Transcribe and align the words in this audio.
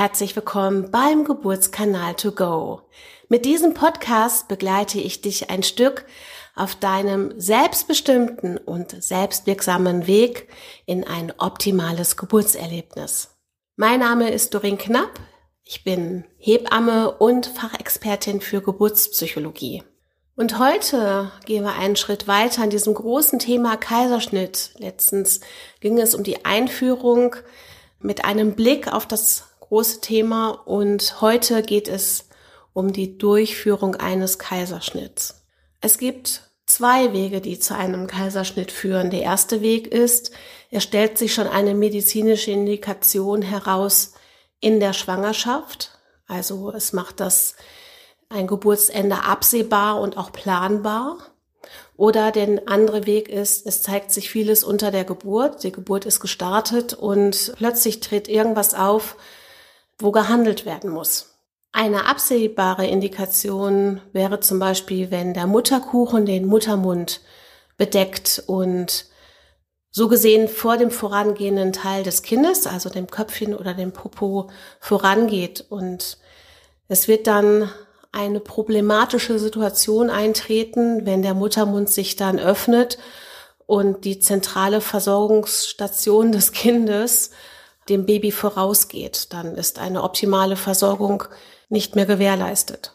herzlich 0.00 0.34
willkommen 0.34 0.90
beim 0.90 1.24
Geburtskanal 1.24 2.14
to 2.14 2.32
go. 2.32 2.80
Mit 3.28 3.44
diesem 3.44 3.74
Podcast 3.74 4.48
begleite 4.48 4.98
ich 4.98 5.20
dich 5.20 5.50
ein 5.50 5.62
Stück 5.62 6.06
auf 6.56 6.74
deinem 6.74 7.38
selbstbestimmten 7.38 8.56
und 8.56 8.92
selbstwirksamen 9.02 10.06
Weg 10.06 10.48
in 10.86 11.06
ein 11.06 11.34
optimales 11.36 12.16
Geburtserlebnis. 12.16 13.36
Mein 13.76 14.00
Name 14.00 14.30
ist 14.30 14.54
Dorin 14.54 14.78
Knapp. 14.78 15.20
Ich 15.64 15.84
bin 15.84 16.24
Hebamme 16.38 17.10
und 17.18 17.44
Fachexpertin 17.44 18.40
für 18.40 18.62
Geburtspsychologie. 18.62 19.82
Und 20.34 20.58
heute 20.58 21.30
gehen 21.44 21.64
wir 21.64 21.74
einen 21.74 21.96
Schritt 21.96 22.26
weiter 22.26 22.64
in 22.64 22.70
diesem 22.70 22.94
großen 22.94 23.38
Thema 23.38 23.76
Kaiserschnitt. 23.76 24.70
Letztens 24.78 25.40
ging 25.80 25.98
es 25.98 26.14
um 26.14 26.24
die 26.24 26.46
Einführung 26.46 27.36
mit 27.98 28.24
einem 28.24 28.54
Blick 28.54 28.90
auf 28.90 29.04
das 29.04 29.49
große 29.70 30.00
Thema 30.00 30.50
und 30.50 31.20
heute 31.20 31.62
geht 31.62 31.86
es 31.86 32.28
um 32.72 32.92
die 32.92 33.18
Durchführung 33.18 33.94
eines 33.94 34.40
Kaiserschnitts. 34.40 35.46
Es 35.80 35.96
gibt 35.96 36.50
zwei 36.66 37.12
Wege, 37.12 37.40
die 37.40 37.56
zu 37.60 37.76
einem 37.76 38.08
Kaiserschnitt 38.08 38.72
führen. 38.72 39.10
Der 39.10 39.22
erste 39.22 39.60
Weg 39.60 39.86
ist, 39.86 40.32
er 40.70 40.80
stellt 40.80 41.18
sich 41.18 41.32
schon 41.32 41.46
eine 41.46 41.74
medizinische 41.74 42.50
Indikation 42.50 43.42
heraus 43.42 44.14
in 44.58 44.80
der 44.80 44.92
Schwangerschaft. 44.92 45.92
Also 46.26 46.72
es 46.72 46.92
macht 46.92 47.20
das 47.20 47.54
ein 48.28 48.48
Geburtsende 48.48 49.22
absehbar 49.22 50.00
und 50.00 50.16
auch 50.16 50.32
planbar. 50.32 51.18
Oder 51.96 52.32
der 52.32 52.62
andere 52.66 53.06
Weg 53.06 53.28
ist, 53.28 53.66
es 53.66 53.82
zeigt 53.82 54.10
sich 54.10 54.30
vieles 54.30 54.64
unter 54.64 54.90
der 54.90 55.04
Geburt. 55.04 55.62
Die 55.62 55.70
Geburt 55.70 56.06
ist 56.06 56.18
gestartet 56.18 56.92
und 56.92 57.52
plötzlich 57.56 58.00
tritt 58.00 58.26
irgendwas 58.26 58.74
auf, 58.74 59.16
wo 60.02 60.10
gehandelt 60.12 60.64
werden 60.66 60.90
muss. 60.90 61.30
Eine 61.72 62.06
absehbare 62.06 62.86
Indikation 62.86 64.00
wäre 64.12 64.40
zum 64.40 64.58
Beispiel, 64.58 65.10
wenn 65.10 65.34
der 65.34 65.46
Mutterkuchen 65.46 66.26
den 66.26 66.46
Muttermund 66.46 67.20
bedeckt 67.76 68.42
und 68.46 69.06
so 69.92 70.08
gesehen 70.08 70.48
vor 70.48 70.76
dem 70.76 70.90
vorangehenden 70.90 71.72
Teil 71.72 72.02
des 72.02 72.22
Kindes, 72.22 72.66
also 72.66 72.90
dem 72.90 73.08
Köpfchen 73.08 73.54
oder 73.54 73.74
dem 73.74 73.92
Popo, 73.92 74.50
vorangeht. 74.80 75.64
Und 75.68 76.18
es 76.88 77.08
wird 77.08 77.26
dann 77.26 77.70
eine 78.12 78.40
problematische 78.40 79.38
Situation 79.38 80.10
eintreten, 80.10 81.06
wenn 81.06 81.22
der 81.22 81.34
Muttermund 81.34 81.88
sich 81.88 82.16
dann 82.16 82.38
öffnet 82.38 82.98
und 83.66 84.04
die 84.04 84.18
zentrale 84.18 84.80
Versorgungsstation 84.80 86.32
des 86.32 86.52
Kindes 86.52 87.30
dem 87.90 88.06
Baby 88.06 88.30
vorausgeht. 88.30 89.32
Dann 89.32 89.56
ist 89.56 89.78
eine 89.78 90.02
optimale 90.02 90.56
Versorgung 90.56 91.24
nicht 91.68 91.96
mehr 91.96 92.06
gewährleistet. 92.06 92.92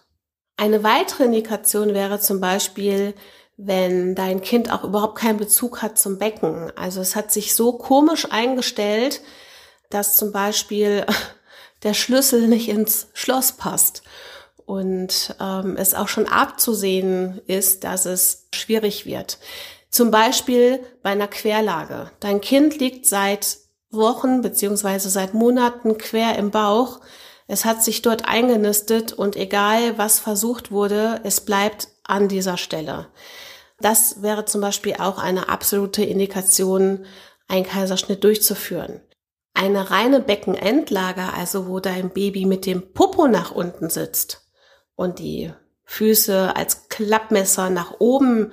Eine 0.58 0.84
weitere 0.84 1.26
Indikation 1.26 1.94
wäre 1.94 2.20
zum 2.20 2.40
Beispiel, 2.40 3.14
wenn 3.58 4.16
dein 4.16 4.42
Kind 4.42 4.72
auch 4.72 4.84
überhaupt 4.84 5.18
keinen 5.18 5.38
Bezug 5.38 5.82
hat 5.82 6.00
zum 6.00 6.18
Becken. 6.18 6.72
Also 6.76 7.02
es 7.02 7.16
hat 7.16 7.32
sich 7.32 7.56
so 7.56 7.74
komisch 7.74 8.28
eingestellt, 8.32 9.22
dass 9.90 10.16
zum 10.16 10.32
Beispiel 10.32 11.06
der 11.84 11.94
Schlüssel 11.94 12.48
nicht 12.48 12.70
ins 12.70 13.08
Schloss 13.14 13.52
passt 13.54 14.04
und 14.66 15.36
ähm, 15.40 15.76
es 15.78 15.94
auch 15.94 16.08
schon 16.08 16.28
abzusehen 16.28 17.42
ist, 17.48 17.84
dass 17.84 18.06
es 18.06 18.48
schwierig 18.54 19.06
wird. 19.06 19.38
Zum 19.90 20.12
Beispiel 20.12 20.81
bei 21.03 21.12
einer 21.12 21.28
Querlage. 21.28 22.12
Dein 22.19 22.42
Kind 22.42 22.80
liegt 22.80 23.06
seit 23.06 23.58
Wochen 23.95 24.41
beziehungsweise 24.41 25.09
seit 25.09 25.33
Monaten 25.33 25.97
quer 25.97 26.38
im 26.38 26.51
Bauch. 26.51 27.00
Es 27.47 27.66
hat 27.66 27.83
sich 27.83 28.01
dort 28.01 28.28
eingenistet 28.28 29.13
und 29.13 29.35
egal 29.35 29.97
was 29.97 30.19
versucht 30.19 30.72
wurde, 30.72 31.22
es 31.23 31.41
bleibt 31.41 31.89
an 32.03 32.28
dieser 32.28 32.57
Stelle. 32.57 33.07
Das 33.79 34.22
wäre 34.22 34.45
zum 34.45 34.61
Beispiel 34.61 34.95
auch 35.00 35.17
eine 35.17 35.50
absolute 35.50 36.03
Indikation, 36.03 37.06
einen 37.47 37.66
Kaiserschnitt 37.66 38.23
durchzuführen. 38.23 39.01
Eine 39.53 39.91
reine 39.91 40.19
Beckenendlage, 40.19 41.33
also 41.33 41.67
wo 41.67 41.79
dein 41.79 42.09
Baby 42.09 42.45
mit 42.45 42.66
dem 42.66 42.94
Popo 42.94 43.27
nach 43.27 43.51
unten 43.51 43.89
sitzt, 43.89 44.50
und 44.95 45.19
die 45.19 45.53
Füße 45.83 46.56
als 46.56 46.89
Klappmesser 46.89 47.69
nach 47.69 48.00
oben 48.00 48.51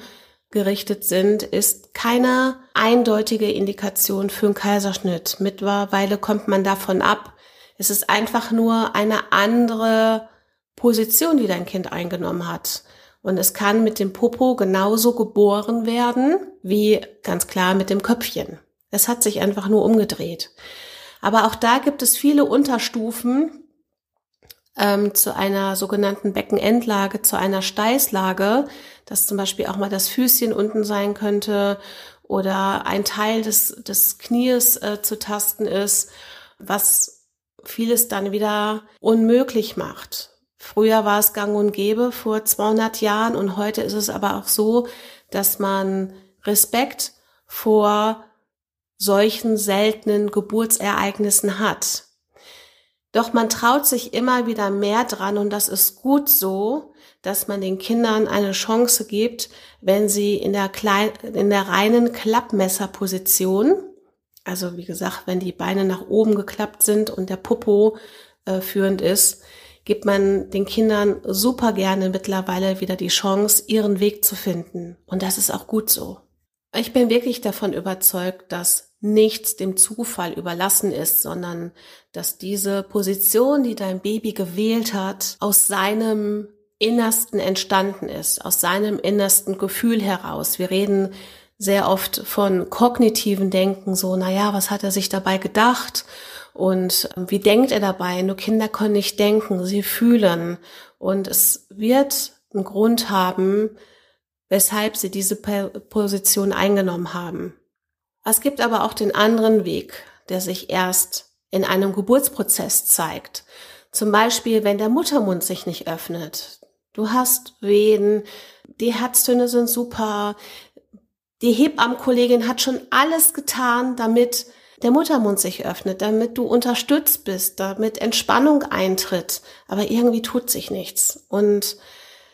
gerichtet 0.53 1.05
sind, 1.05 1.43
ist 1.43 1.95
keine 1.95 2.57
eindeutige 2.75 3.51
Indikation 3.51 4.31
für 4.31 4.47
einen 4.47 4.55
Kaiserschnitt. 4.55 5.37
Mittlerweile 5.41 6.19
kommt 6.19 6.49
man 6.49 6.63
davon 6.63 7.03
ab. 7.03 7.35
Es 7.79 7.91
ist 7.91 8.09
einfach 8.09 8.53
nur 8.53 8.95
eine 8.95 9.33
andere 9.33 10.29
Position, 10.77 11.39
die 11.39 11.47
dein 11.47 11.67
Kind 11.67 11.93
eingenommen 11.93 12.51
hat. 12.51 12.83
Und 13.23 13.39
es 13.39 13.55
kann 13.55 13.85
mit 13.85 13.99
dem 13.99 14.13
Popo 14.13 14.57
genauso 14.57 15.15
geboren 15.15 15.87
werden 15.87 16.37
wie 16.63 17.01
ganz 17.23 17.47
klar 17.47 17.75
mit 17.75 17.89
dem 17.89 18.03
Köpfchen. 18.03 18.59
Es 18.91 19.09
hat 19.09 19.23
sich 19.23 19.41
einfach 19.41 19.69
nur 19.69 19.85
umgedreht. 19.85 20.51
Aber 21.21 21.47
auch 21.47 21.55
da 21.55 21.79
gibt 21.79 22.03
es 22.03 22.17
viele 22.17 22.45
Unterstufen, 22.45 23.62
ähm, 24.77 25.15
zu 25.15 25.35
einer 25.35 25.77
sogenannten 25.77 26.33
Beckenendlage, 26.33 27.23
zu 27.23 27.37
einer 27.37 27.63
Steißlage, 27.63 28.67
dass 29.05 29.27
zum 29.27 29.37
Beispiel 29.37 29.67
auch 29.67 29.77
mal 29.77 29.91
das 29.91 30.09
Füßchen 30.09 30.53
unten 30.53 30.85
sein 30.85 31.15
könnte 31.15 31.79
oder 32.23 32.87
ein 32.87 33.05
Teil 33.05 33.43
des, 33.43 33.83
des 33.83 34.19
Knies 34.19 34.77
äh, 34.77 35.03
zu 35.03 35.19
tasten 35.19 35.67
ist, 35.67 36.11
was 36.59 37.29
vieles 37.65 38.09
dann 38.09 38.33
wieder 38.33 38.83
unmöglich 39.01 39.77
macht. 39.77 40.31
Früher 40.57 41.05
war 41.05 41.19
es 41.19 41.33
gang 41.33 41.57
und 41.57 41.73
gäbe 41.73 42.13
vor 42.13 42.45
200 42.45 43.01
Jahren 43.01 43.37
und 43.37 43.57
heute 43.57 43.83
ist 43.83 43.95
es 43.95 44.09
aber 44.09 44.37
auch 44.37 44.47
so, 44.47 44.87
dass 45.31 45.59
man 45.59 46.13
Respekt 46.45 47.13
vor 47.47 48.25
solchen 48.97 49.57
seltenen 49.57 50.31
Geburtsereignissen 50.31 51.59
hat. 51.59 52.05
Doch 53.13 53.35
man 53.35 53.51
traut 53.51 53.87
sich 53.87 54.15
immer 54.15 54.47
wieder 54.47 54.71
mehr 54.71 55.05
dran 55.05 55.37
und 55.37 55.51
das 55.51 55.69
ist 55.69 55.97
gut 55.97 56.31
so, 56.31 56.95
dass 57.21 57.47
man 57.47 57.61
den 57.61 57.79
Kindern 57.79 58.27
eine 58.27 58.53
Chance 58.53 59.07
gibt, 59.07 59.51
wenn 59.81 60.09
sie 60.09 60.37
in 60.37 60.53
der 60.53 60.69
kleinen, 60.71 61.13
in 61.35 61.51
der 61.51 61.69
reinen 61.69 62.13
Klappmesserposition, 62.13 63.75
also 64.45 64.77
wie 64.77 64.87
gesagt, 64.87 65.23
wenn 65.27 65.41
die 65.41 65.53
Beine 65.53 65.85
nach 65.85 66.09
oben 66.09 66.35
geklappt 66.35 66.83
sind 66.83 67.11
und 67.11 67.31
der 67.31 67.37
Popo 67.37 67.97
äh, 68.47 68.61
führend 68.61 69.03
ist, 69.03 69.43
gibt 69.85 70.05
man 70.05 70.51
den 70.51 70.65
Kindern 70.65 71.21
super 71.25 71.73
gerne 71.73 72.09
mittlerweile 72.09 72.81
wieder 72.81 72.97
die 72.97 73.09
Chance, 73.09 73.65
ihren 73.67 74.01
Weg 74.01 74.25
zu 74.25 74.37
finden. 74.37 74.97
Und 75.07 75.23
das 75.23 75.39
ist 75.39 75.51
auch 75.51 75.67
gut 75.67 75.91
so. 75.91 76.21
Ich 76.75 76.93
bin 76.93 77.11
wirklich 77.11 77.41
davon 77.41 77.73
überzeugt, 77.73 78.51
dass 78.51 78.92
nichts 79.03 79.57
dem 79.57 79.77
Zufall 79.77 80.33
überlassen 80.33 80.93
ist, 80.93 81.23
sondern 81.23 81.73
dass 82.13 82.39
diese 82.39 82.83
Position, 82.83 83.65
die 83.65 83.75
dein 83.75 84.01
Baby 84.01 84.33
gewählt 84.33 84.95
hat, 84.95 85.37
aus 85.41 85.67
seinem 85.67 86.49
Innersten 86.79 87.39
entstanden 87.39 88.09
ist, 88.09 88.45
aus 88.45 88.61
seinem 88.61 88.99
innersten 88.99 89.59
Gefühl 89.59 90.01
heraus. 90.01 90.59
Wir 90.59 90.71
reden 90.71 91.11
sehr 91.59 91.89
oft 91.89 92.23
von 92.25 92.71
kognitiven 92.71 93.51
Denken, 93.51 93.95
so, 93.95 94.17
na 94.17 94.31
ja, 94.31 94.55
was 94.55 94.71
hat 94.71 94.83
er 94.85 94.91
sich 94.91 95.09
dabei 95.09 95.39
gedacht? 95.39 96.05
Und 96.55 97.09
wie 97.17 97.39
denkt 97.39 97.73
er 97.73 97.81
dabei? 97.81 98.23
Nur 98.23 98.37
Kinder 98.37 98.69
können 98.69 98.93
nicht 98.93 99.19
denken, 99.19 99.65
sie 99.65 99.83
fühlen. 99.83 100.59
Und 100.99 101.29
es 101.29 101.67
wird 101.71 102.33
einen 102.53 102.65
Grund 102.65 103.11
haben, 103.11 103.71
weshalb 104.49 104.97
sie 104.97 105.11
diese 105.11 105.37
Position 105.37 106.53
eingenommen 106.53 107.15
haben. 107.15 107.55
Es 108.25 108.41
gibt 108.41 108.61
aber 108.61 108.85
auch 108.85 108.95
den 108.95 109.15
anderen 109.15 109.65
Weg, 109.65 110.05
der 110.29 110.41
sich 110.41 110.71
erst 110.71 111.31
in 111.51 111.65
einem 111.65 111.93
Geburtsprozess 111.93 112.87
zeigt. 112.87 113.45
Zum 113.91 114.11
Beispiel, 114.11 114.65
wenn 114.65 114.79
der 114.79 114.89
Muttermund 114.89 115.45
sich 115.45 115.67
nicht 115.67 115.87
öffnet. 115.87 116.61
Du 116.93 117.11
hast 117.11 117.55
Wehen, 117.61 118.25
die 118.81 118.95
Herztöne 118.95 119.49
sind 119.49 119.69
super, 119.69 120.37
die 121.43 121.53
Hebammenkollegin 121.53 122.47
hat 122.47 122.61
schon 122.61 122.81
alles 122.91 123.35
getan, 123.35 123.97
damit 123.97 124.47
der 124.83 124.93
Muttermund 124.93 125.41
sich 125.41 125.67
öffnet, 125.67 126.01
damit 126.01 126.39
du 126.39 126.45
unterstützt 126.45 127.25
bist, 127.25 127.61
damit 127.61 127.99
Entspannung 127.99 128.63
eintritt. 128.63 129.43
Aber 129.69 129.91
irgendwie 129.91 130.23
tut 130.23 130.51
sich 130.51 130.71
nichts. 130.71 131.25
Und 131.29 131.77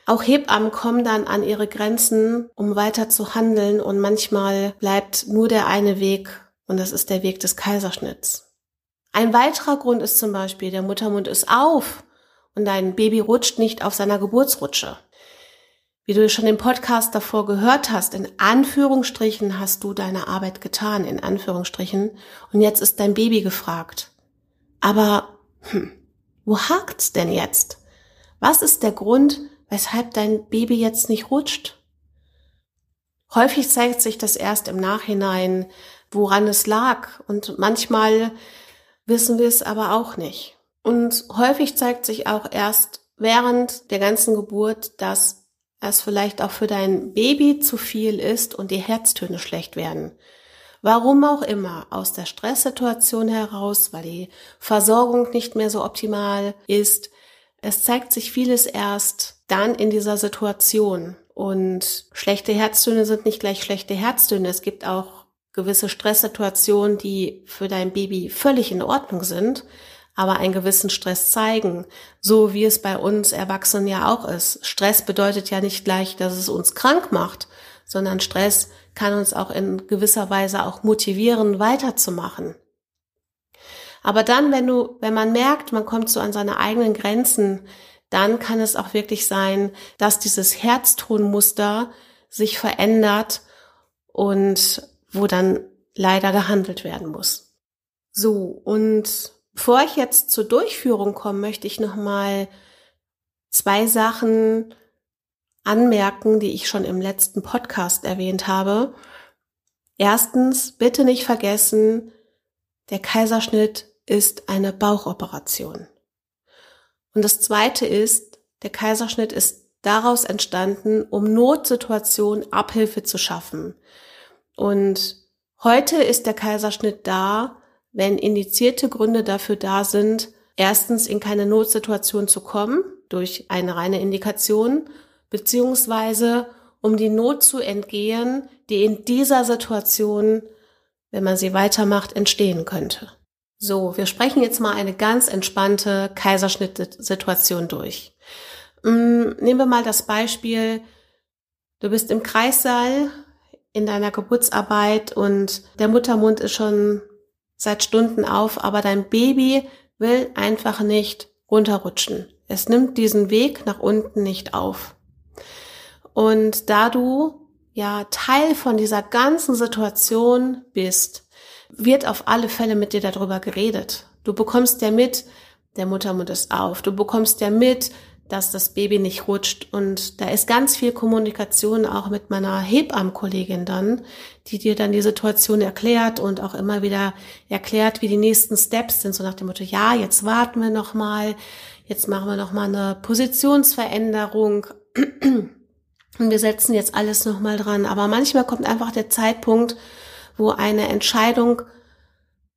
auch 0.09 0.23
Hebammen 0.23 0.71
kommen 0.71 1.05
dann 1.05 1.27
an 1.27 1.43
ihre 1.43 1.67
Grenzen, 1.67 2.49
um 2.55 2.77
weiter 2.77 3.11
zu 3.11 3.35
handeln 3.35 3.79
und 3.79 3.99
manchmal 3.99 4.73
bleibt 4.79 5.27
nur 5.29 5.49
der 5.49 5.67
eine 5.67 6.01
Weg 6.01 6.31
und 6.67 6.79
das 6.79 6.93
ist 6.93 7.11
der 7.11 7.23
Weg 7.23 7.41
des 7.41 7.57
Kaiserschnitts. 7.57 8.51
Ein 9.13 9.35
weiterer 9.35 9.77
Grund 9.77 10.01
ist 10.01 10.19
zum 10.19 10.33
Beispiel, 10.33 10.71
der 10.71 10.81
Muttermund 10.81 11.29
ist 11.29 11.51
auf 11.51 12.05
und 12.55 12.65
dein 12.65 12.95
Baby 12.95 13.21
rutscht 13.21 13.59
nicht 13.59 13.85
auf 13.85 13.93
seiner 13.93 14.19
Geburtsrutsche. 14.19 14.97
Wie 16.07 16.15
du 16.15 16.27
schon 16.31 16.47
im 16.47 16.57
Podcast 16.57 17.15
davor 17.15 17.45
gehört 17.45 17.91
hast, 17.91 18.15
in 18.15 18.29
Anführungsstrichen 18.39 19.59
hast 19.59 19.85
du 19.85 19.93
deine 19.93 20.27
Arbeit 20.27 20.63
getan, 20.63 21.05
in 21.05 21.23
Anführungsstrichen, 21.23 22.17
und 22.51 22.63
jetzt 22.63 22.81
ist 22.81 22.99
dein 22.99 23.13
Baby 23.13 23.43
gefragt. 23.43 24.11
Aber 24.81 25.39
hm, 25.61 25.93
wo 26.47 26.59
hakt's 26.59 27.13
denn 27.13 27.31
jetzt? 27.31 27.83
Was 28.41 28.63
ist 28.63 28.83
der 28.83 28.93
Grund, 28.93 29.39
weshalb 29.69 30.15
dein 30.15 30.49
Baby 30.49 30.77
jetzt 30.77 31.09
nicht 31.09 31.31
rutscht? 31.31 31.79
Häufig 33.35 33.69
zeigt 33.69 34.01
sich 34.01 34.19
das 34.19 34.37
erst 34.37 34.69
im 34.69 34.77
Nachhinein, 34.77 35.71
woran 36.11 36.49
es 36.49 36.67
lag 36.67 37.21
und 37.27 37.59
manchmal 37.59 38.33
wissen 39.07 39.39
wir 39.39 39.49
es 39.49 39.63
aber 39.63 39.93
auch 39.93 40.17
nicht. 40.17 40.57
Und 40.83 41.25
häufig 41.37 41.77
zeigt 41.77 42.07
sich 42.07 42.27
auch 42.27 42.51
erst 42.51 43.01
während 43.17 43.91
der 43.91 43.99
ganzen 43.99 44.35
Geburt, 44.35 45.01
dass 45.01 45.45
es 45.81 46.01
vielleicht 46.01 46.43
auch 46.43 46.51
für 46.51 46.67
dein 46.67 47.13
Baby 47.13 47.61
zu 47.61 47.77
viel 47.77 48.19
ist 48.19 48.55
und 48.55 48.71
die 48.71 48.79
Herztöne 48.79 49.39
schlecht 49.39 49.77
werden. 49.77 50.13
Warum 50.81 51.25
auch 51.25 51.43
immer, 51.43 51.87
aus 51.91 52.13
der 52.13 52.25
Stresssituation 52.25 53.29
heraus, 53.29 53.93
weil 53.93 54.03
die 54.03 54.29
Versorgung 54.61 55.31
nicht 55.31 55.57
mehr 55.57 55.71
so 55.71 55.85
optimal 55.85 56.55
ist. 56.67 57.11
Es 57.61 57.83
zeigt 57.83 58.13
sich 58.13 58.31
vieles 58.31 58.67
erst 58.67 59.38
dann 59.49 59.75
in 59.75 59.91
dieser 59.91 60.17
Situation. 60.17 61.17
Und 61.35 62.07
schlechte 62.13 62.53
Herztöne 62.53 63.05
sind 63.05 63.25
nicht 63.25 63.41
gleich 63.41 63.63
schlechte 63.63 63.95
Herztöne. 63.95 64.49
Es 64.49 64.63
gibt 64.63 64.87
auch 64.87 65.27
gewisse 65.53 65.89
Stresssituationen, 65.89 66.99
die 66.99 67.43
für 67.47 67.69
dein 67.69 67.93
Baby 67.93 68.29
völlig 68.29 68.71
in 68.71 68.83
Ordnung 68.83 69.25
sind, 69.25 69.65
aber 70.15 70.39
einen 70.39 70.53
gewissen 70.53 70.91
Stress 70.91 71.31
zeigen, 71.31 71.87
so 72.21 72.53
wie 72.53 72.65
es 72.65 72.83
bei 72.83 72.99
uns 72.99 73.33
Erwachsenen 73.33 73.87
ja 73.87 74.13
auch 74.13 74.29
ist. 74.29 74.65
Stress 74.67 75.03
bedeutet 75.03 75.51
ja 75.51 75.61
nicht 75.61 75.85
gleich, 75.85 76.17
dass 76.17 76.37
es 76.37 76.49
uns 76.49 76.75
krank 76.75 77.13
macht, 77.13 77.49
sondern 77.85 78.21
Stress 78.21 78.69
kann 78.95 79.15
uns 79.15 79.33
auch 79.33 79.51
in 79.51 79.87
gewisser 79.87 80.29
Weise 80.29 80.65
auch 80.65 80.83
motivieren, 80.83 81.59
weiterzumachen. 81.59 82.57
Aber 84.03 84.23
dann, 84.23 84.53
wenn 84.53 84.67
du, 84.67 84.97
wenn 85.01 85.15
man 85.15 85.33
merkt, 85.33 85.73
man 85.73 85.87
kommt 85.87 86.11
so 86.11 86.21
an 86.21 86.33
seine 86.33 86.59
eigenen 86.59 86.95
Grenzen, 86.95 87.67
dann 88.11 88.39
kann 88.39 88.61
es 88.61 88.77
auch 88.77 88.95
wirklich 88.95 89.27
sein, 89.27 89.71
dass 89.99 90.19
dieses 90.19 90.63
Herztonmuster 90.63 91.91
sich 92.31 92.59
verändert 92.59 93.43
und 94.13 94.83
wo 95.11 95.27
dann 95.27 95.61
leider 95.95 96.33
gehandelt 96.33 96.85
werden 96.85 97.09
muss. 97.09 97.55
So, 98.13 98.61
und 98.65 99.33
Bevor 99.59 99.83
ich 99.83 99.97
jetzt 99.97 100.31
zur 100.31 100.45
Durchführung 100.45 101.15
komme, 101.15 101.41
möchte 101.41 101.67
ich 101.67 101.81
noch 101.81 101.97
mal 101.97 102.47
zwei 103.51 103.89
Sachen 103.89 104.73
anmerken, 105.65 106.39
die 106.39 106.53
ich 106.53 106.69
schon 106.69 106.85
im 106.85 107.01
letzten 107.01 107.43
Podcast 107.43 108.05
erwähnt 108.05 108.47
habe. 108.47 108.95
Erstens, 109.97 110.71
bitte 110.71 111.05
nicht 111.05 111.25
vergessen, 111.25 112.13
der 112.91 113.01
Kaiserschnitt 113.01 113.93
ist 114.07 114.49
eine 114.49 114.73
Bauchoperation. 114.73 115.89
Und 117.15 117.23
das 117.23 117.41
zweite 117.41 117.87
ist, 117.87 118.39
der 118.63 118.71
Kaiserschnitt 118.71 119.33
ist 119.33 119.69
daraus 119.83 120.25
entstanden, 120.25 121.03
um 121.03 121.25
Notsituationen 121.33 122.53
Abhilfe 122.53 123.03
zu 123.03 123.19
schaffen. 123.19 123.75
Und 124.57 125.17
heute 125.63 126.03
ist 126.03 126.27
der 126.27 126.35
Kaiserschnitt 126.35 127.07
da, 127.07 127.57
wenn 127.93 128.19
indizierte 128.19 128.89
Gründe 128.89 129.25
dafür 129.25 129.57
da 129.57 129.85
sind, 129.85 130.31
erstens 130.57 131.07
in 131.07 131.21
keine 131.21 131.47
Notsituation 131.47 132.29
zu 132.29 132.41
kommen 132.41 132.85
durch 133.09 133.47
eine 133.49 133.77
reine 133.77 134.01
Indikation, 134.01 134.91
beziehungsweise 135.31 136.49
um 136.81 136.97
die 136.97 137.09
Not 137.09 137.43
zu 137.43 137.59
entgehen, 137.59 138.49
die 138.69 138.85
in 138.85 139.05
dieser 139.05 139.45
Situation, 139.45 140.43
wenn 141.11 141.25
man 141.25 141.37
sie 141.37 141.53
weitermacht, 141.53 142.15
entstehen 142.15 142.65
könnte. 142.65 143.11
So, 143.61 143.97
wir 143.97 144.07
sprechen 144.07 144.41
jetzt 144.41 144.61
mal 144.61 144.75
eine 144.75 144.95
ganz 144.95 145.27
entspannte 145.27 146.13
Kaiserschnittsituation 146.15 147.67
durch. 147.67 148.17
Mm, 148.85 149.31
nehmen 149.41 149.59
wir 149.59 149.67
mal 149.67 149.83
das 149.83 150.03
Beispiel, 150.03 150.81
du 151.81 151.91
bist 151.91 152.13
im 152.13 152.23
Kreissaal 152.23 153.11
in 153.73 153.85
deiner 153.85 154.13
Geburtsarbeit 154.13 155.13
und 155.13 155.63
der 155.81 155.89
Muttermund 155.89 156.39
ist 156.39 156.53
schon 156.53 157.03
seit 157.57 157.83
Stunden 157.83 158.25
auf, 158.25 158.63
aber 158.63 158.81
dein 158.81 159.09
Baby 159.09 159.69
will 159.99 160.31
einfach 160.37 160.81
nicht 160.81 161.29
runterrutschen. 161.51 162.33
Es 162.47 162.69
nimmt 162.69 162.97
diesen 162.97 163.29
Weg 163.29 163.67
nach 163.67 163.81
unten 163.81 164.23
nicht 164.23 164.55
auf. 164.55 164.95
Und 166.15 166.71
da 166.71 166.91
du 166.91 167.49
ja 167.73 168.05
Teil 168.11 168.55
von 168.55 168.77
dieser 168.77 169.03
ganzen 169.03 169.57
Situation 169.57 170.65
bist, 170.73 171.28
wird 171.71 172.07
auf 172.07 172.27
alle 172.27 172.49
Fälle 172.49 172.75
mit 172.75 172.93
dir 172.93 173.01
darüber 173.01 173.41
geredet. 173.41 174.07
Du 174.25 174.33
bekommst 174.33 174.83
ja 174.83 174.91
mit, 174.91 175.25
der 175.77 175.87
Muttermund 175.87 176.31
ist 176.31 176.51
auf. 176.51 176.83
Du 176.83 176.93
bekommst 176.93 177.41
ja 177.41 177.51
mit, 177.51 177.91
dass 178.29 178.51
das 178.51 178.75
Baby 178.75 178.99
nicht 178.99 179.27
rutscht. 179.27 179.69
Und 179.73 180.21
da 180.21 180.29
ist 180.29 180.47
ganz 180.47 180.77
viel 180.77 180.93
Kommunikation 180.93 181.87
auch 181.87 182.11
mit 182.11 182.31
meiner 182.31 182.61
Hebammenkollegin 182.61 183.65
dann, 183.65 184.03
die 184.49 184.59
dir 184.59 184.75
dann 184.75 184.93
die 184.93 185.03
Situation 185.03 185.61
erklärt 185.61 186.21
und 186.21 186.43
auch 186.43 186.55
immer 186.55 186.83
wieder 186.83 187.15
erklärt, 187.49 188.03
wie 188.03 188.09
die 188.09 188.17
nächsten 188.17 188.57
Steps 188.57 189.03
sind. 189.03 189.15
So 189.15 189.25
nach 189.25 189.35
dem 189.35 189.47
Motto, 189.47 189.65
ja, 189.65 189.95
jetzt 189.95 190.25
warten 190.25 190.61
wir 190.61 190.71
noch 190.71 190.95
mal, 190.95 191.37
jetzt 191.87 192.09
machen 192.09 192.29
wir 192.29 192.37
noch 192.37 192.53
mal 192.53 192.65
eine 192.65 192.99
Positionsveränderung. 193.01 194.67
Und 196.19 196.31
wir 196.31 196.39
setzen 196.39 196.75
jetzt 196.75 196.95
alles 196.95 197.25
noch 197.25 197.41
mal 197.41 197.57
dran. 197.57 197.87
Aber 197.87 198.09
manchmal 198.09 198.45
kommt 198.45 198.67
einfach 198.67 198.91
der 198.91 199.09
Zeitpunkt, 199.09 199.77
wo 200.39 200.51
eine 200.51 200.89
Entscheidung 200.89 201.63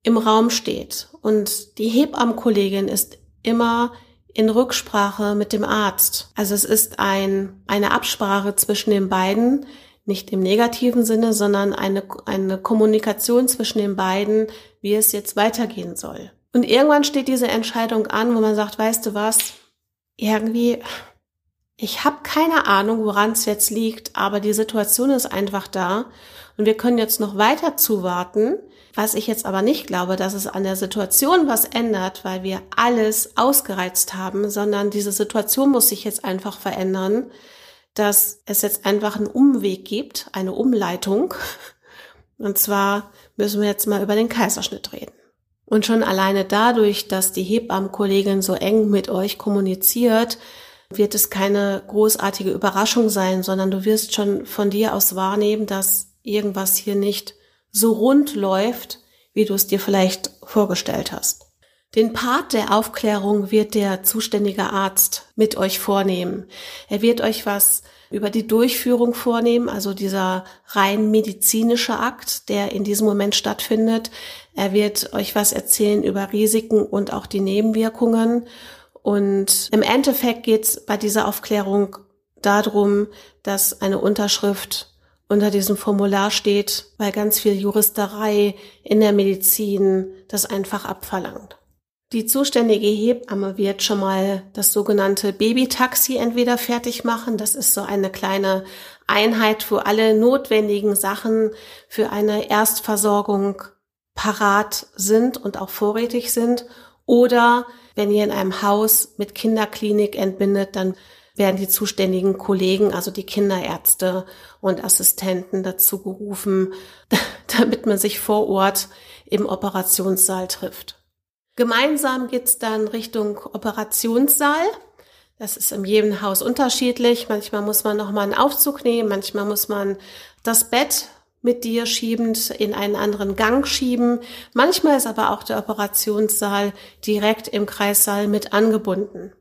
im 0.03 0.17
Raum 0.17 0.49
steht. 0.49 1.09
Und 1.21 1.77
die 1.77 1.89
Hebammenkollegin 1.89 2.87
ist 2.87 3.17
immer 3.43 3.93
in 4.33 4.49
Rücksprache 4.49 5.35
mit 5.35 5.53
dem 5.53 5.63
Arzt. 5.63 6.31
Also 6.35 6.55
es 6.55 6.63
ist 6.63 6.99
ein, 6.99 7.61
eine 7.67 7.91
Absprache 7.91 8.55
zwischen 8.55 8.91
den 8.91 9.09
beiden, 9.09 9.65
nicht 10.05 10.31
im 10.31 10.39
negativen 10.39 11.05
Sinne, 11.05 11.33
sondern 11.33 11.73
eine, 11.73 12.03
eine 12.25 12.57
Kommunikation 12.57 13.47
zwischen 13.47 13.79
den 13.79 13.95
beiden, 13.95 14.47
wie 14.81 14.95
es 14.95 15.11
jetzt 15.11 15.35
weitergehen 15.35 15.95
soll. 15.95 16.31
Und 16.53 16.63
irgendwann 16.63 17.03
steht 17.03 17.27
diese 17.27 17.47
Entscheidung 17.47 18.07
an, 18.07 18.35
wo 18.35 18.41
man 18.41 18.55
sagt, 18.55 18.79
weißt 18.79 19.05
du 19.05 19.13
was, 19.13 19.53
irgendwie, 20.17 20.79
ich 21.77 22.03
habe 22.03 22.17
keine 22.23 22.67
Ahnung, 22.67 23.05
woran 23.05 23.31
es 23.31 23.45
jetzt 23.45 23.69
liegt, 23.69 24.15
aber 24.15 24.39
die 24.39 24.53
Situation 24.53 25.11
ist 25.11 25.27
einfach 25.27 25.67
da 25.67 26.05
und 26.57 26.65
wir 26.65 26.75
können 26.75 26.97
jetzt 26.97 27.19
noch 27.19 27.37
weiter 27.37 27.77
zuwarten. 27.77 28.57
Was 28.93 29.13
ich 29.13 29.25
jetzt 29.25 29.45
aber 29.45 29.61
nicht 29.61 29.87
glaube, 29.87 30.17
dass 30.17 30.33
es 30.33 30.47
an 30.47 30.63
der 30.63 30.75
Situation 30.75 31.47
was 31.47 31.63
ändert, 31.63 32.25
weil 32.25 32.43
wir 32.43 32.61
alles 32.75 33.37
ausgereizt 33.37 34.15
haben, 34.15 34.49
sondern 34.49 34.89
diese 34.89 35.13
Situation 35.13 35.69
muss 35.69 35.87
sich 35.87 36.03
jetzt 36.03 36.25
einfach 36.25 36.59
verändern, 36.59 37.31
dass 37.93 38.41
es 38.45 38.61
jetzt 38.61 38.85
einfach 38.85 39.15
einen 39.15 39.27
Umweg 39.27 39.85
gibt, 39.85 40.27
eine 40.33 40.51
Umleitung. 40.53 41.33
Und 42.37 42.57
zwar 42.57 43.11
müssen 43.37 43.61
wir 43.61 43.69
jetzt 43.69 43.87
mal 43.87 44.03
über 44.03 44.15
den 44.15 44.29
Kaiserschnitt 44.29 44.91
reden. 44.91 45.13
Und 45.65 45.85
schon 45.85 46.03
alleine 46.03 46.43
dadurch, 46.43 47.07
dass 47.07 47.31
die 47.31 47.43
Hebammenkollegin 47.43 48.41
so 48.41 48.55
eng 48.55 48.89
mit 48.89 49.09
euch 49.09 49.37
kommuniziert, 49.37 50.37
wird 50.89 51.15
es 51.15 51.29
keine 51.29 51.81
großartige 51.87 52.51
Überraschung 52.51 53.09
sein, 53.09 53.43
sondern 53.43 53.71
du 53.71 53.85
wirst 53.85 54.13
schon 54.13 54.45
von 54.45 54.69
dir 54.69 54.93
aus 54.93 55.15
wahrnehmen, 55.15 55.67
dass 55.67 56.10
irgendwas 56.23 56.77
hier 56.77 56.95
nicht 56.95 57.35
so 57.71 57.93
rund 57.93 58.35
läuft, 58.35 58.99
wie 59.33 59.45
du 59.45 59.53
es 59.53 59.67
dir 59.67 59.79
vielleicht 59.79 60.31
vorgestellt 60.43 61.11
hast. 61.11 61.45
Den 61.95 62.13
Part 62.13 62.53
der 62.53 62.71
Aufklärung 62.71 63.51
wird 63.51 63.75
der 63.75 64.03
zuständige 64.03 64.63
Arzt 64.63 65.27
mit 65.35 65.57
euch 65.57 65.79
vornehmen. 65.79 66.45
Er 66.87 67.01
wird 67.01 67.19
euch 67.19 67.45
was 67.45 67.83
über 68.09 68.29
die 68.29 68.47
Durchführung 68.47 69.13
vornehmen, 69.13 69.67
also 69.67 69.93
dieser 69.93 70.45
rein 70.67 71.11
medizinische 71.11 71.97
Akt, 71.97 72.47
der 72.49 72.71
in 72.71 72.85
diesem 72.85 73.07
Moment 73.07 73.35
stattfindet. 73.35 74.09
Er 74.53 74.71
wird 74.71 75.13
euch 75.13 75.35
was 75.35 75.51
erzählen 75.51 76.03
über 76.03 76.31
Risiken 76.31 76.85
und 76.85 77.11
auch 77.11 77.25
die 77.25 77.41
Nebenwirkungen. 77.41 78.47
Und 79.01 79.69
im 79.71 79.81
Endeffekt 79.81 80.43
geht 80.43 80.63
es 80.63 80.85
bei 80.85 80.95
dieser 80.95 81.27
Aufklärung 81.27 81.97
darum, 82.41 83.07
dass 83.43 83.81
eine 83.81 83.99
Unterschrift 83.99 84.90
unter 85.31 85.49
diesem 85.49 85.77
Formular 85.77 86.29
steht, 86.29 86.87
weil 86.97 87.13
ganz 87.13 87.39
viel 87.39 87.53
Juristerei 87.53 88.55
in 88.83 88.99
der 88.99 89.13
Medizin 89.13 90.11
das 90.27 90.45
einfach 90.45 90.83
abverlangt. 90.83 91.57
Die 92.11 92.25
zuständige 92.25 92.87
Hebamme 92.87 93.57
wird 93.57 93.81
schon 93.81 94.01
mal 94.01 94.43
das 94.51 94.73
sogenannte 94.73 95.31
Babytaxi 95.31 96.17
entweder 96.17 96.57
fertig 96.57 97.05
machen. 97.05 97.37
Das 97.37 97.55
ist 97.55 97.73
so 97.73 97.81
eine 97.81 98.09
kleine 98.09 98.65
Einheit, 99.07 99.71
wo 99.71 99.77
alle 99.77 100.13
notwendigen 100.13 100.97
Sachen 100.97 101.51
für 101.87 102.09
eine 102.09 102.49
Erstversorgung 102.49 103.61
parat 104.13 104.87
sind 104.97 105.37
und 105.37 105.57
auch 105.57 105.69
vorrätig 105.69 106.33
sind. 106.33 106.65
Oder 107.05 107.65
wenn 107.95 108.11
ihr 108.11 108.25
in 108.25 108.31
einem 108.31 108.61
Haus 108.61 109.13
mit 109.15 109.33
Kinderklinik 109.33 110.17
entbindet, 110.17 110.75
dann 110.75 110.95
werden 111.35 111.57
die 111.57 111.67
zuständigen 111.67 112.37
Kollegen, 112.37 112.93
also 112.93 113.11
die 113.11 113.25
Kinderärzte 113.25 114.25
und 114.59 114.83
Assistenten 114.83 115.63
dazu 115.63 116.01
gerufen, 116.01 116.73
damit 117.57 117.85
man 117.85 117.97
sich 117.97 118.19
vor 118.19 118.47
Ort 118.47 118.89
im 119.25 119.45
Operationssaal 119.45 120.47
trifft. 120.47 120.97
Gemeinsam 121.55 122.27
geht's 122.27 122.59
dann 122.59 122.87
Richtung 122.87 123.37
Operationssaal. 123.37 124.65
Das 125.37 125.57
ist 125.57 125.71
in 125.71 125.85
jedem 125.85 126.21
Haus 126.21 126.41
unterschiedlich. 126.41 127.27
Manchmal 127.29 127.61
muss 127.61 127.83
man 127.83 127.97
noch 127.97 128.11
mal 128.11 128.21
einen 128.21 128.33
Aufzug 128.33 128.83
nehmen, 128.83 129.09
manchmal 129.09 129.45
muss 129.45 129.67
man 129.67 129.97
das 130.43 130.69
Bett 130.69 131.07
mit 131.41 131.63
dir 131.63 131.85
schiebend 131.85 132.51
in 132.51 132.73
einen 132.73 132.95
anderen 132.95 133.35
Gang 133.35 133.65
schieben. 133.65 134.19
Manchmal 134.53 134.97
ist 134.97 135.07
aber 135.07 135.31
auch 135.31 135.43
der 135.43 135.57
Operationssaal 135.57 136.73
direkt 137.05 137.47
im 137.47 137.65
Kreissaal 137.65 138.27
mit 138.27 138.53
angebunden. 138.53 139.33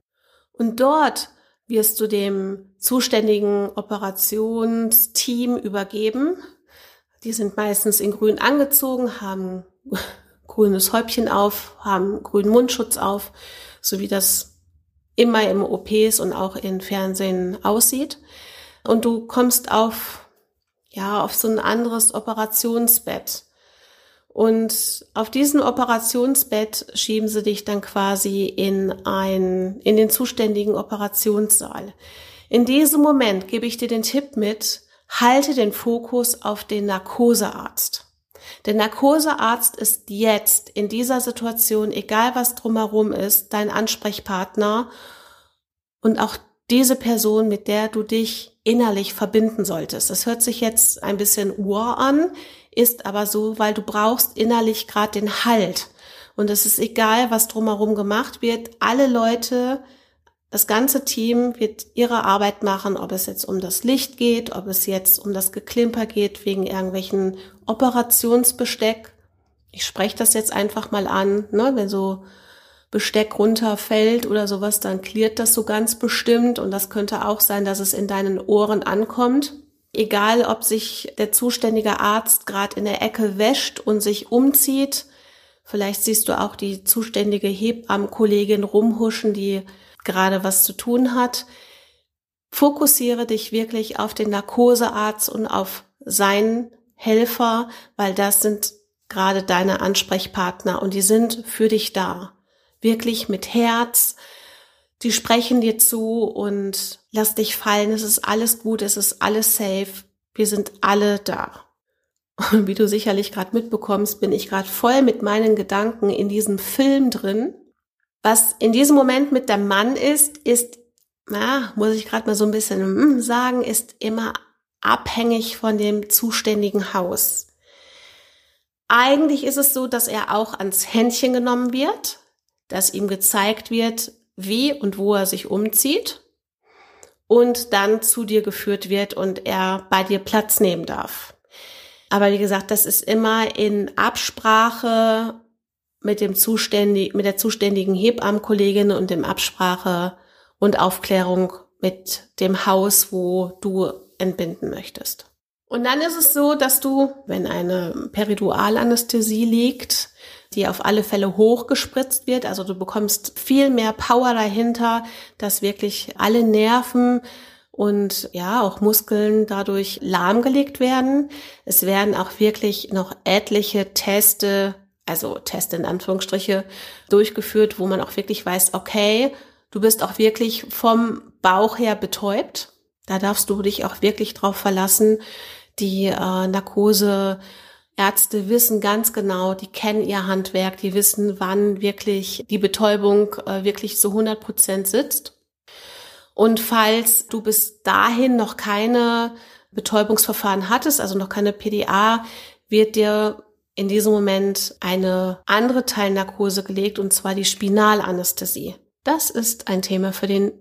Und 0.53 0.81
dort 0.81 1.29
wirst 1.71 2.01
du 2.01 2.07
dem 2.07 2.75
zuständigen 2.79 3.71
Operationsteam 3.75 5.57
übergeben. 5.57 6.37
Die 7.25 7.33
sind 7.33 7.57
meistens 7.57 8.01
in 8.01 8.11
grün 8.11 8.39
angezogen, 8.39 9.21
haben 9.21 9.65
grünes 10.47 10.93
Häubchen 10.93 11.29
auf, 11.29 11.77
haben 11.79 12.23
grünen 12.23 12.51
Mundschutz 12.51 12.99
auf, 12.99 13.33
so 13.81 14.01
wie 14.01 14.09
das 14.09 14.59
immer 15.17 15.49
im 15.49 15.63
OPs 15.63 16.21
und 16.21 16.33
auch 16.33 16.57
in 16.57 16.81
Fernsehen 16.81 17.65
aussieht. 17.65 18.19
Und 18.85 19.05
du 19.05 19.27
kommst 19.27 19.71
auf, 19.71 20.29
ja, 20.89 21.23
auf 21.23 21.35
so 21.35 21.49
ein 21.49 21.59
anderes 21.59 22.15
Operationsbett. 22.15 23.45
Und 24.33 25.07
auf 25.13 25.29
diesem 25.29 25.61
Operationsbett 25.61 26.87
schieben 26.95 27.29
sie 27.29 27.43
dich 27.43 27.65
dann 27.65 27.81
quasi 27.81 28.47
in 28.47 29.05
ein, 29.05 29.81
in 29.83 29.97
den 29.97 30.09
zuständigen 30.09 30.77
Operationssaal. 30.77 31.93
In 32.49 32.65
diesem 32.65 33.03
Moment 33.03 33.49
gebe 33.49 33.67
ich 33.67 33.77
dir 33.77 33.89
den 33.89 34.03
Tipp 34.03 34.37
mit, 34.37 34.83
halte 35.09 35.55
den 35.55 35.73
Fokus 35.73 36.43
auf 36.43 36.65
den 36.65 36.87
Narkosearzt. 36.87 38.07
Der 38.67 38.75
Narkosearzt 38.75 39.77
ist 39.77 40.11
jetzt 40.11 40.71
in 40.71 40.89
dieser 40.89 41.21
Situation, 41.21 41.91
egal 41.93 42.35
was 42.35 42.55
drumherum 42.55 43.13
ist, 43.13 43.53
dein 43.53 43.69
Ansprechpartner 43.69 44.91
und 46.01 46.19
auch 46.19 46.37
diese 46.71 46.97
Person, 46.97 47.49
mit 47.49 47.67
der 47.67 47.89
du 47.89 48.03
dich 48.03 48.59
innerlich 48.63 49.13
verbinden 49.13 49.65
solltest. 49.65 50.09
Das 50.11 50.27
hört 50.27 50.43
sich 50.43 50.61
jetzt 50.61 51.03
ein 51.03 51.17
bisschen 51.17 51.53
ur 51.57 51.99
an, 51.99 52.31
ist 52.71 53.07
aber 53.07 53.27
so, 53.27 53.59
weil 53.59 53.75
du 53.75 53.83
brauchst 53.83 54.37
innerlich 54.37 54.87
gerade 54.87 55.21
den 55.21 55.45
Halt. 55.45 55.89
Und 56.37 56.51
es 56.51 56.67
ist 56.67 56.79
egal, 56.79 57.31
was 57.31 57.49
drumherum 57.49 57.95
gemacht 57.95 58.43
wird. 58.43 58.71
Alle 58.79 59.07
Leute, 59.07 59.83
das 60.51 60.67
ganze 60.67 61.05
Team 61.05 61.59
wird 61.59 61.87
ihre 61.95 62.25
Arbeit 62.25 62.63
machen, 62.63 62.97
ob 62.97 63.13
es 63.13 63.27
jetzt 63.27 63.45
um 63.45 63.61
das 63.61 63.85
Licht 63.85 64.17
geht, 64.17 64.55
ob 64.55 64.67
es 64.67 64.87
jetzt 64.87 65.19
um 65.19 65.33
das 65.33 65.53
Geklimper 65.53 66.07
geht, 66.07 66.45
wegen 66.47 66.67
irgendwelchen 66.67 67.37
Operationsbesteck. 67.67 69.13
Ich 69.71 69.85
spreche 69.85 70.17
das 70.17 70.35
jetzt 70.35 70.53
einfach 70.53 70.91
mal 70.91 71.07
an, 71.07 71.47
ne, 71.53 71.73
wenn 71.75 71.89
so 71.89 72.25
Besteck 72.91 73.39
runterfällt 73.39 74.27
oder 74.27 74.49
sowas, 74.49 74.81
dann 74.81 75.01
klirrt 75.01 75.39
das 75.39 75.55
so 75.55 75.63
ganz 75.63 75.97
bestimmt 75.97 76.59
und 76.59 76.73
das 76.73 76.91
könnte 76.91 77.25
auch 77.25 77.41
sein, 77.41 77.65
dass 77.65 77.79
es 77.79 77.95
in 77.95 78.09
deinen 78.09 78.41
Ohren 78.41 78.83
ankommt. 78.83 79.53
Egal, 79.93 80.43
ob 80.43 80.63
sich 80.63 81.15
der 81.19 81.33
zuständige 81.33 81.99
Arzt 81.99 82.47
gerade 82.47 82.77
in 82.77 82.85
der 82.85 83.03
Ecke 83.03 83.39
wäscht 83.39 83.81
und 83.81 84.01
sich 84.01 84.31
umzieht, 84.31 85.07
vielleicht 85.65 86.05
siehst 86.05 86.29
du 86.29 86.39
auch 86.39 86.55
die 86.55 86.85
zuständige 86.85 87.49
Hebammenkollegin 87.49 88.63
rumhuschen, 88.63 89.35
die 89.35 89.63
gerade 90.05 90.45
was 90.45 90.63
zu 90.63 90.73
tun 90.73 91.15
hat. 91.15 91.47
Fokussiere 92.51 93.27
dich 93.27 93.53
wirklich 93.53 93.99
auf 93.99 94.15
den 94.15 94.31
Narkosearzt 94.31 95.29
und 95.29 95.47
auf 95.47 95.85
seinen 96.01 96.71
Helfer, 96.95 97.69
weil 97.97 98.15
das 98.15 98.41
sind 98.41 98.73
gerade 99.09 99.43
deine 99.43 99.81
Ansprechpartner 99.81 100.83
und 100.83 100.95
die 100.95 101.03
sind 101.03 101.45
für 101.47 101.69
dich 101.69 101.93
da 101.93 102.33
wirklich 102.81 103.29
mit 103.29 103.55
Herz. 103.55 104.17
Die 105.03 105.13
sprechen 105.13 105.61
dir 105.61 105.79
zu 105.79 106.25
und 106.25 107.01
lass 107.11 107.35
dich 107.35 107.57
fallen. 107.57 107.93
Es 107.93 108.03
ist 108.03 108.21
alles 108.21 108.61
gut, 108.61 108.83
es 108.83 108.97
ist 108.97 109.23
alles 109.23 109.57
safe. 109.57 110.05
Wir 110.35 110.47
sind 110.47 110.73
alle 110.81 111.19
da. 111.19 111.65
Und 112.53 112.67
wie 112.67 112.75
du 112.75 112.87
sicherlich 112.87 113.33
gerade 113.33 113.57
mitbekommst, 113.57 114.21
bin 114.21 114.33
ich 114.33 114.49
gerade 114.49 114.69
voll 114.69 115.03
mit 115.03 115.23
meinen 115.23 115.57
Gedanken 115.57 116.11
in 116.11 116.29
diesem 116.29 116.59
Film 116.59 117.11
drin. 117.11 117.55
Was 118.23 118.55
in 118.59 118.73
diesem 118.73 118.97
Moment 118.97 119.33
mit 119.33 119.49
der 119.49 119.59
Mann 119.59 119.97
ist, 119.97 120.39
ist, 120.39 120.79
na, 121.27 121.73
muss 121.77 121.95
ich 121.95 122.07
gerade 122.07 122.27
mal 122.27 122.35
so 122.35 122.45
ein 122.45 122.51
bisschen 122.51 122.81
hm, 122.81 123.21
sagen, 123.23 123.63
ist 123.63 123.97
immer 123.99 124.35
abhängig 124.83 125.57
von 125.57 125.79
dem 125.79 126.11
zuständigen 126.11 126.93
Haus. 126.93 127.47
Eigentlich 128.89 129.45
ist 129.45 129.57
es 129.57 129.73
so, 129.73 129.87
dass 129.87 130.09
er 130.09 130.35
auch 130.35 130.59
ans 130.59 130.93
Händchen 130.93 131.33
genommen 131.33 131.73
wird 131.73 132.19
dass 132.71 132.95
ihm 132.95 133.09
gezeigt 133.09 133.71
wird, 133.71 134.13
wie 134.45 134.73
und 134.73 134.99
wo 134.99 135.15
er 135.15 135.27
sich 135.27 135.51
umzieht 135.51 136.23
und 137.27 137.73
dann 137.73 138.03
zu 138.03 138.25
dir 138.25 138.43
geführt 138.43 138.89
wird 138.89 139.15
und 139.15 139.47
er 139.47 139.87
bei 139.91 140.03
dir 140.03 140.19
Platz 140.19 140.61
nehmen 140.61 140.87
darf. 140.87 141.35
Aber 142.09 142.33
wie 142.33 142.39
gesagt, 142.39 142.71
das 142.71 142.87
ist 142.87 143.03
immer 143.03 143.57
in 143.57 143.97
Absprache 143.97 145.41
mit 146.01 146.21
dem 146.21 146.35
zuständigen, 146.35 147.17
mit 147.17 147.27
der 147.27 147.37
zuständigen 147.37 147.95
Hebammenkollegin 147.95 148.91
und 148.91 149.11
dem 149.11 149.25
Absprache 149.25 150.17
und 150.59 150.79
Aufklärung 150.81 151.53
mit 151.81 152.29
dem 152.41 152.67
Haus, 152.67 153.13
wo 153.13 153.59
du 153.61 153.93
entbinden 154.19 154.71
möchtest. 154.71 155.27
Und 155.67 155.85
dann 155.85 156.01
ist 156.01 156.19
es 156.19 156.33
so, 156.33 156.57
dass 156.57 156.81
du, 156.81 157.13
wenn 157.27 157.47
eine 157.47 158.11
Peridualanästhesie 158.13 159.45
liegt, 159.45 160.11
die 160.55 160.67
auf 160.67 160.85
alle 160.85 161.05
Fälle 161.05 161.37
hochgespritzt 161.37 162.27
wird. 162.27 162.45
Also 162.45 162.65
du 162.65 162.75
bekommst 162.75 163.39
viel 163.39 163.71
mehr 163.71 163.93
Power 163.93 164.35
dahinter, 164.35 165.05
dass 165.39 165.63
wirklich 165.63 166.15
alle 166.19 166.43
Nerven 166.43 167.21
und 167.71 168.29
ja, 168.33 168.61
auch 168.63 168.81
Muskeln 168.81 169.47
dadurch 169.47 170.01
lahmgelegt 170.03 170.81
werden. 170.81 171.31
Es 171.65 171.87
werden 171.87 172.15
auch 172.15 172.41
wirklich 172.41 172.93
noch 172.93 173.17
etliche 173.25 173.95
Teste, 173.95 174.75
also 175.07 175.39
Teste 175.39 175.77
in 175.77 175.85
Anführungsstriche, 175.85 176.65
durchgeführt, 177.09 177.79
wo 177.79 177.87
man 177.87 178.01
auch 178.01 178.17
wirklich 178.17 178.45
weiß, 178.45 178.75
okay, 178.75 179.33
du 179.71 179.81
bist 179.81 180.03
auch 180.03 180.19
wirklich 180.19 180.67
vom 180.69 181.33
Bauch 181.43 181.79
her 181.79 181.95
betäubt. 181.95 182.73
Da 183.07 183.19
darfst 183.19 183.49
du 183.51 183.63
dich 183.63 183.85
auch 183.85 184.03
wirklich 184.03 184.35
drauf 184.35 184.57
verlassen. 184.57 185.19
Die 185.79 186.07
äh, 186.07 186.47
Narkose 186.49 187.39
Ärzte 187.97 188.49
wissen 188.49 188.81
ganz 188.81 189.13
genau, 189.13 189.55
die 189.55 189.67
kennen 189.67 190.03
ihr 190.03 190.27
Handwerk, 190.27 190.79
die 190.79 190.95
wissen, 190.95 191.39
wann 191.39 191.81
wirklich 191.81 192.45
die 192.49 192.59
Betäubung 192.59 193.35
äh, 193.47 193.65
wirklich 193.65 193.99
zu 193.99 194.09
100 194.09 194.41
Prozent 194.41 194.87
sitzt. 194.87 195.39
Und 196.35 196.61
falls 196.61 197.27
du 197.27 197.43
bis 197.43 197.83
dahin 197.83 198.37
noch 198.37 198.57
keine 198.57 199.35
Betäubungsverfahren 199.73 200.69
hattest, 200.69 201.01
also 201.01 201.19
noch 201.19 201.29
keine 201.29 201.53
PDA, 201.53 202.25
wird 202.69 202.97
dir 202.97 203.45
in 203.75 203.89
diesem 203.89 204.13
Moment 204.13 204.77
eine 204.81 205.41
andere 205.47 205.85
Teilnarkose 205.85 206.63
gelegt, 206.63 206.99
und 206.99 207.13
zwar 207.13 207.35
die 207.35 207.45
Spinalanästhesie. 207.45 208.77
Das 209.05 209.31
ist 209.31 209.69
ein 209.69 209.83
Thema 209.83 210.13
für 210.13 210.27
den, 210.27 210.53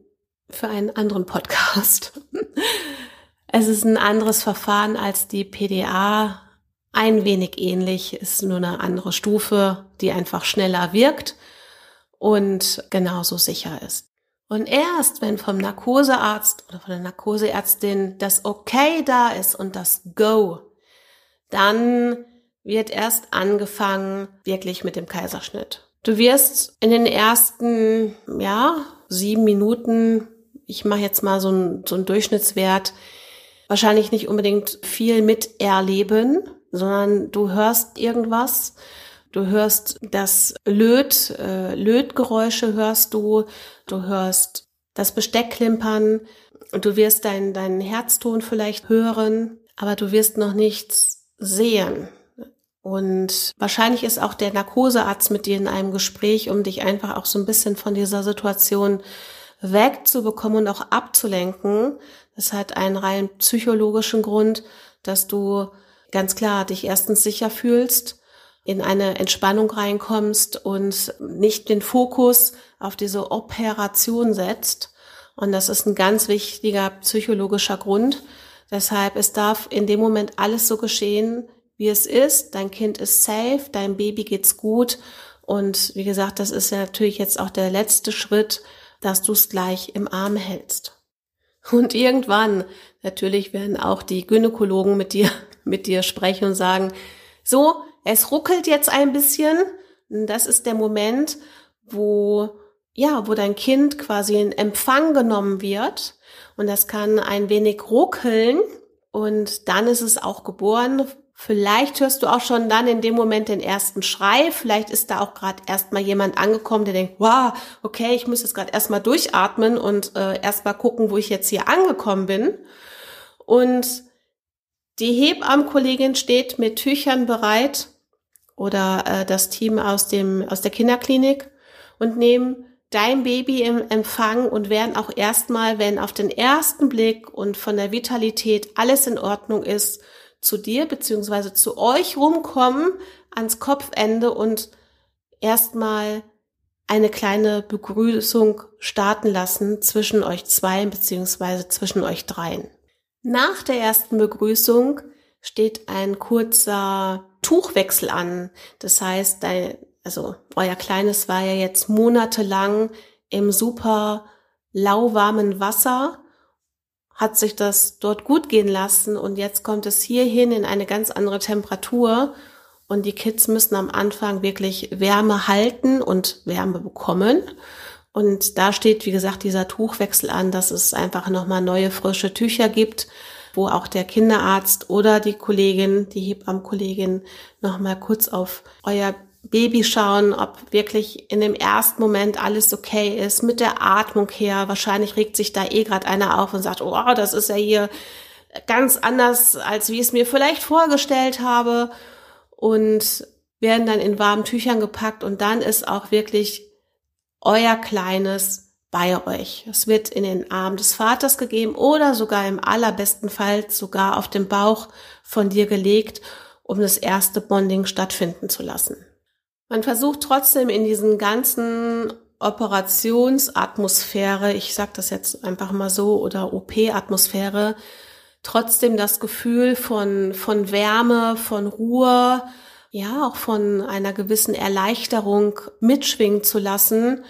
für 0.50 0.67
einen 0.67 0.95
anderen 0.95 1.25
Podcast. 1.25 2.13
Es 3.51 3.67
ist 3.67 3.83
ein 3.83 3.98
anderes 3.98 4.43
Verfahren 4.43 4.95
als 4.95 5.27
die 5.27 5.43
PDA 5.43 6.39
ein 6.91 7.25
wenig 7.25 7.60
ähnlich, 7.60 8.13
ist 8.13 8.41
nur 8.41 8.58
eine 8.58 8.79
andere 8.79 9.12
Stufe, 9.12 9.86
die 10.01 10.12
einfach 10.12 10.46
schneller 10.46 10.93
wirkt 10.93 11.36
und 12.17 12.84
genauso 12.89 13.38
sicher 13.38 13.81
ist. 13.81 14.10
Und 14.48 14.67
erst 14.67 15.22
wenn 15.22 15.38
vom 15.38 15.58
Narkosearzt 15.58 16.65
oder 16.69 16.79
von 16.79 16.89
der 16.89 17.00
Narkoseärztin 17.00 18.17
das 18.17 18.46
Okay 18.46 19.03
da 19.05 19.29
ist 19.29 19.53
und 19.53 19.75
das 19.75 20.01
Go, 20.15 20.60
dann 21.50 22.25
wird 22.63 22.89
erst 22.89 23.27
angefangen 23.31 24.27
wirklich 24.43 24.84
mit 24.84 24.96
dem 24.96 25.05
Kaiserschnitt. 25.05 25.88
Du 26.03 26.17
wirst 26.17 26.77
in 26.79 26.89
den 26.89 27.05
ersten, 27.05 28.15
ja, 28.39 28.86
sieben 29.08 29.43
Minuten, 29.43 30.27
ich 30.65 30.86
mache 30.86 31.01
jetzt 31.01 31.24
mal 31.24 31.39
so 31.39 31.50
einen, 31.50 31.84
so 31.86 31.98
Durchschnittswert, 31.98 32.93
wahrscheinlich 33.67 34.12
nicht 34.12 34.27
unbedingt 34.27 34.79
viel 34.81 35.22
miterleben, 35.22 36.50
sondern 36.71 37.31
du 37.31 37.51
hörst 37.51 37.97
irgendwas, 37.97 38.75
du 39.31 39.45
hörst 39.47 39.99
das 40.01 40.53
Löt, 40.65 41.31
äh, 41.39 41.75
Lötgeräusche 41.75 42.73
hörst 42.73 43.13
du, 43.13 43.45
du 43.88 44.03
hörst 44.03 44.67
das 44.93 45.13
Besteck 45.13 45.51
klimpern 45.51 46.21
und 46.71 46.85
du 46.85 46.95
wirst 46.95 47.25
deinen 47.25 47.53
deinen 47.53 47.81
Herzton 47.81 48.41
vielleicht 48.41 48.89
hören, 48.89 49.59
aber 49.75 49.95
du 49.95 50.11
wirst 50.11 50.38
noch 50.38 50.53
nichts 50.53 51.27
sehen. 51.38 52.09
Und 52.81 53.51
wahrscheinlich 53.57 54.03
ist 54.03 54.21
auch 54.21 54.33
der 54.33 54.53
Narkosearzt 54.53 55.31
mit 55.31 55.45
dir 55.45 55.57
in 55.57 55.67
einem 55.67 55.91
Gespräch, 55.91 56.49
um 56.49 56.63
dich 56.63 56.81
einfach 56.81 57.15
auch 57.17 57.25
so 57.25 57.38
ein 57.38 57.45
bisschen 57.45 57.75
von 57.75 57.93
dieser 57.93 58.23
Situation 58.23 59.01
wegzubekommen 59.61 60.59
und 60.59 60.67
auch 60.67 60.89
abzulenken. 60.89 61.97
Das 62.35 62.53
hat 62.53 62.77
einen 62.77 62.97
rein 62.97 63.29
psychologischen 63.38 64.21
Grund, 64.21 64.63
dass 65.03 65.27
du 65.27 65.69
ganz 66.11 66.35
klar 66.35 66.65
dich 66.65 66.85
erstens 66.85 67.23
sicher 67.23 67.49
fühlst, 67.49 68.19
in 68.63 68.81
eine 68.81 69.17
Entspannung 69.17 69.69
reinkommst 69.71 70.63
und 70.65 71.15
nicht 71.19 71.69
den 71.69 71.81
Fokus 71.81 72.53
auf 72.79 72.95
diese 72.95 73.31
Operation 73.31 74.33
setzt. 74.33 74.93
Und 75.35 75.51
das 75.51 75.69
ist 75.69 75.85
ein 75.85 75.95
ganz 75.95 76.27
wichtiger 76.27 76.89
psychologischer 77.01 77.77
Grund. 77.77 78.23
Deshalb, 78.69 79.15
es 79.15 79.33
darf 79.33 79.67
in 79.69 79.87
dem 79.87 79.99
Moment 79.99 80.33
alles 80.37 80.67
so 80.67 80.77
geschehen, 80.77 81.47
wie 81.77 81.87
es 81.87 82.05
ist. 82.05 82.53
Dein 82.55 82.69
Kind 82.69 82.97
ist 82.99 83.23
safe, 83.23 83.61
dein 83.71 83.97
Baby 83.97 84.25
geht's 84.25 84.57
gut. 84.57 84.99
Und 85.41 85.95
wie 85.95 86.03
gesagt, 86.03 86.39
das 86.39 86.51
ist 86.51 86.69
ja 86.69 86.79
natürlich 86.79 87.17
jetzt 87.17 87.39
auch 87.39 87.49
der 87.49 87.71
letzte 87.71 88.11
Schritt, 88.11 88.61
dass 89.01 89.21
du 89.21 89.31
es 89.31 89.49
gleich 89.49 89.95
im 89.95 90.07
Arm 90.07 90.35
hältst. 90.35 90.97
Und 91.71 91.95
irgendwann, 91.95 92.65
natürlich 93.01 93.53
werden 93.53 93.77
auch 93.77 94.03
die 94.03 94.27
Gynäkologen 94.27 94.97
mit 94.97 95.13
dir, 95.13 95.31
mit 95.63 95.87
dir 95.87 96.03
sprechen 96.03 96.45
und 96.45 96.55
sagen, 96.55 96.91
so, 97.43 97.75
es 98.05 98.31
ruckelt 98.31 98.67
jetzt 98.67 98.89
ein 98.89 99.13
bisschen. 99.13 99.57
Das 100.09 100.47
ist 100.47 100.65
der 100.65 100.73
Moment, 100.73 101.37
wo, 101.85 102.49
ja, 102.93 103.27
wo 103.27 103.33
dein 103.33 103.55
Kind 103.55 103.97
quasi 103.97 104.39
in 104.39 104.51
Empfang 104.51 105.13
genommen 105.13 105.61
wird. 105.61 106.15
Und 106.57 106.67
das 106.67 106.87
kann 106.87 107.19
ein 107.19 107.49
wenig 107.49 107.89
ruckeln. 107.89 108.59
Und 109.11 109.67
dann 109.67 109.87
ist 109.87 110.01
es 110.01 110.17
auch 110.17 110.43
geboren. 110.43 111.05
Vielleicht 111.33 112.01
hörst 112.01 112.21
du 112.21 112.27
auch 112.27 112.41
schon 112.41 112.67
dann 112.67 112.87
in 112.87 112.99
dem 112.99 113.15
Moment 113.15 113.47
den 113.47 113.61
ersten 113.61 114.01
Schrei. 114.01 114.51
Vielleicht 114.51 114.89
ist 114.89 115.09
da 115.09 115.21
auch 115.21 115.33
gerade 115.33 115.63
erstmal 115.67 116.01
jemand 116.01 116.37
angekommen, 116.37 116.83
der 116.83 116.93
denkt, 116.93 117.15
wow, 117.17 117.53
okay, 117.81 118.13
ich 118.13 118.27
muss 118.27 118.41
jetzt 118.41 118.53
gerade 118.53 118.73
erstmal 118.73 118.99
durchatmen 118.99 119.77
und 119.77 120.15
äh, 120.17 120.41
erstmal 120.41 120.73
gucken, 120.73 121.11
wo 121.11 121.17
ich 121.17 121.29
jetzt 121.29 121.47
hier 121.47 121.69
angekommen 121.69 122.25
bin. 122.25 122.57
Und 123.45 124.03
die 125.00 125.13
Hebammenkollegin 125.13 126.15
steht 126.15 126.60
mit 126.60 126.77
Tüchern 126.77 127.25
bereit 127.25 127.89
oder 128.56 129.03
äh, 129.06 129.25
das 129.25 129.50
Team 129.50 129.79
aus 129.79 130.08
dem 130.08 130.48
aus 130.48 130.62
der 130.62 130.72
Kinderklinik 130.72 131.50
und 132.00 132.18
nehmen 132.18 132.65
dein 132.89 133.24
Baby 133.24 133.62
im 133.62 133.89
Empfang 133.89 134.50
und 134.50 134.70
werden 134.70 134.96
auch 134.96 135.12
erstmal, 135.15 135.77
wenn 135.77 136.00
auf 136.00 136.12
den 136.12 136.29
ersten 136.29 136.89
Blick 136.89 137.32
und 137.32 137.56
von 137.56 137.77
der 137.77 137.91
Vitalität 137.91 138.70
alles 138.75 139.06
in 139.06 139.20
Ordnung 139.20 139.63
ist, 139.63 140.01
zu 140.41 140.58
dir 140.58 140.88
beziehungsweise 140.88 141.53
zu 141.53 141.77
euch 141.77 142.18
rumkommen 142.18 142.91
ans 143.36 143.60
Kopfende 143.60 144.34
und 144.34 144.72
erstmal 145.39 146.24
eine 146.88 147.10
kleine 147.10 147.62
Begrüßung 147.62 148.63
starten 148.79 149.27
lassen 149.27 149.82
zwischen 149.82 150.24
euch 150.24 150.46
zwei 150.46 150.86
beziehungsweise 150.88 151.68
zwischen 151.68 152.03
euch 152.03 152.25
dreien. 152.25 152.68
Nach 153.21 153.63
der 153.63 153.79
ersten 153.79 154.17
Begrüßung 154.17 155.01
steht 155.41 155.88
ein 155.89 156.19
kurzer 156.19 157.25
Tuchwechsel 157.41 158.09
an. 158.09 158.49
Das 158.79 159.01
heißt, 159.01 159.43
dein, 159.43 159.77
also 160.03 160.35
euer 160.55 160.75
Kleines 160.75 161.27
war 161.27 161.41
ja 161.41 161.53
jetzt 161.53 161.89
monatelang 161.89 162.89
im 163.29 163.51
super 163.51 164.25
lauwarmen 164.71 165.59
Wasser 165.59 166.19
hat 167.19 167.38
sich 167.38 167.57
das 167.57 167.99
dort 167.99 168.23
gut 168.23 168.47
gehen 168.47 168.69
lassen 168.69 169.17
und 169.17 169.38
jetzt 169.38 169.61
kommt 169.65 169.85
es 169.85 170.01
hierhin 170.01 170.53
in 170.53 170.63
eine 170.63 170.85
ganz 170.85 171.11
andere 171.11 171.39
Temperatur 171.39 172.33
und 172.88 173.05
die 173.05 173.11
Kids 173.11 173.49
müssen 173.49 173.75
am 173.75 173.89
Anfang 173.89 174.41
wirklich 174.41 174.89
Wärme 174.97 175.49
halten 175.49 176.01
und 176.01 176.41
Wärme 176.45 176.79
bekommen. 176.79 177.43
Und 178.11 178.57
da 178.57 178.73
steht, 178.73 179.05
wie 179.05 179.11
gesagt, 179.11 179.43
dieser 179.43 179.67
Tuchwechsel 179.67 180.29
an, 180.29 180.51
dass 180.51 180.71
es 180.71 180.93
einfach 180.93 181.29
nochmal 181.29 181.61
neue 181.61 181.91
frische 181.91 182.33
Tücher 182.33 182.69
gibt, 182.69 183.07
wo 183.53 183.67
auch 183.67 183.87
der 183.87 184.03
Kinderarzt 184.03 184.89
oder 184.89 185.19
die 185.19 185.33
Kollegin, 185.33 186.09
die 186.09 186.22
Hebammenkollegin 186.22 187.22
nochmal 187.61 188.00
kurz 188.00 188.27
auf 188.27 188.63
euer 188.83 189.15
Baby 189.43 189.83
schauen, 189.83 190.33
ob 190.33 190.57
wirklich 190.72 191.31
in 191.31 191.39
dem 191.39 191.53
ersten 191.53 192.01
Moment 192.01 192.43
alles 192.43 192.74
okay 192.74 193.17
ist, 193.17 193.41
mit 193.41 193.59
der 193.59 193.81
Atmung 193.81 194.29
her. 194.29 194.67
Wahrscheinlich 194.67 195.15
regt 195.15 195.37
sich 195.37 195.53
da 195.53 195.65
eh 195.65 195.83
gerade 195.83 196.07
einer 196.07 196.41
auf 196.41 196.53
und 196.53 196.61
sagt, 196.61 196.81
oh, 196.81 197.13
das 197.15 197.33
ist 197.33 197.50
ja 197.50 197.55
hier 197.55 197.89
ganz 198.67 198.98
anders, 198.98 199.55
als 199.55 199.89
wie 199.89 199.95
ich 199.95 200.01
es 200.01 200.13
mir 200.13 200.25
vielleicht 200.25 200.61
vorgestellt 200.61 201.39
habe. 201.39 201.91
Und 202.51 203.25
werden 203.59 203.85
dann 203.85 204.00
in 204.00 204.19
warmen 204.19 204.43
Tüchern 204.45 204.79
gepackt 204.79 205.24
und 205.24 205.41
dann 205.41 205.61
ist 205.61 205.87
auch 205.87 206.11
wirklich 206.11 206.69
euer 207.41 207.75
Kleines 207.75 208.69
bei 208.91 209.25
euch. 209.25 209.65
Es 209.69 209.87
wird 209.87 210.09
in 210.09 210.23
den 210.23 210.51
Arm 210.51 210.77
des 210.77 210.93
Vaters 210.93 211.37
gegeben 211.37 211.75
oder 211.75 212.15
sogar 212.15 212.47
im 212.47 212.63
allerbesten 212.63 213.29
Fall 213.29 213.69
sogar 213.69 214.17
auf 214.17 214.27
den 214.27 214.47
Bauch 214.47 214.87
von 215.23 215.49
dir 215.49 215.67
gelegt, 215.67 216.21
um 216.63 216.79
das 216.79 216.97
erste 216.97 217.41
Bonding 217.41 217.85
stattfinden 217.85 218.49
zu 218.49 218.63
lassen. 218.63 218.97
Man 219.67 219.83
versucht 219.83 220.21
trotzdem 220.21 220.69
in 220.69 220.83
diesen 220.83 221.19
ganzen 221.19 222.11
Operationsatmosphäre, 222.39 224.53
ich 224.53 224.73
sage 224.73 224.93
das 224.95 225.11
jetzt 225.11 225.43
einfach 225.43 225.71
mal 225.71 225.91
so, 225.91 226.19
oder 226.21 226.53
OP-Atmosphäre, 226.53 227.75
trotzdem 228.41 228.97
das 228.97 229.19
Gefühl 229.19 229.75
von, 229.75 230.33
von 230.33 230.71
Wärme, 230.71 231.37
von 231.37 231.67
Ruhe, 231.67 232.41
ja, 232.91 233.27
auch 233.27 233.35
von 233.35 233.81
einer 233.81 234.13
gewissen 234.13 234.55
Erleichterung 234.55 235.59
mitschwingen 235.79 236.43
zu 236.43 236.59
lassen, 236.59 237.23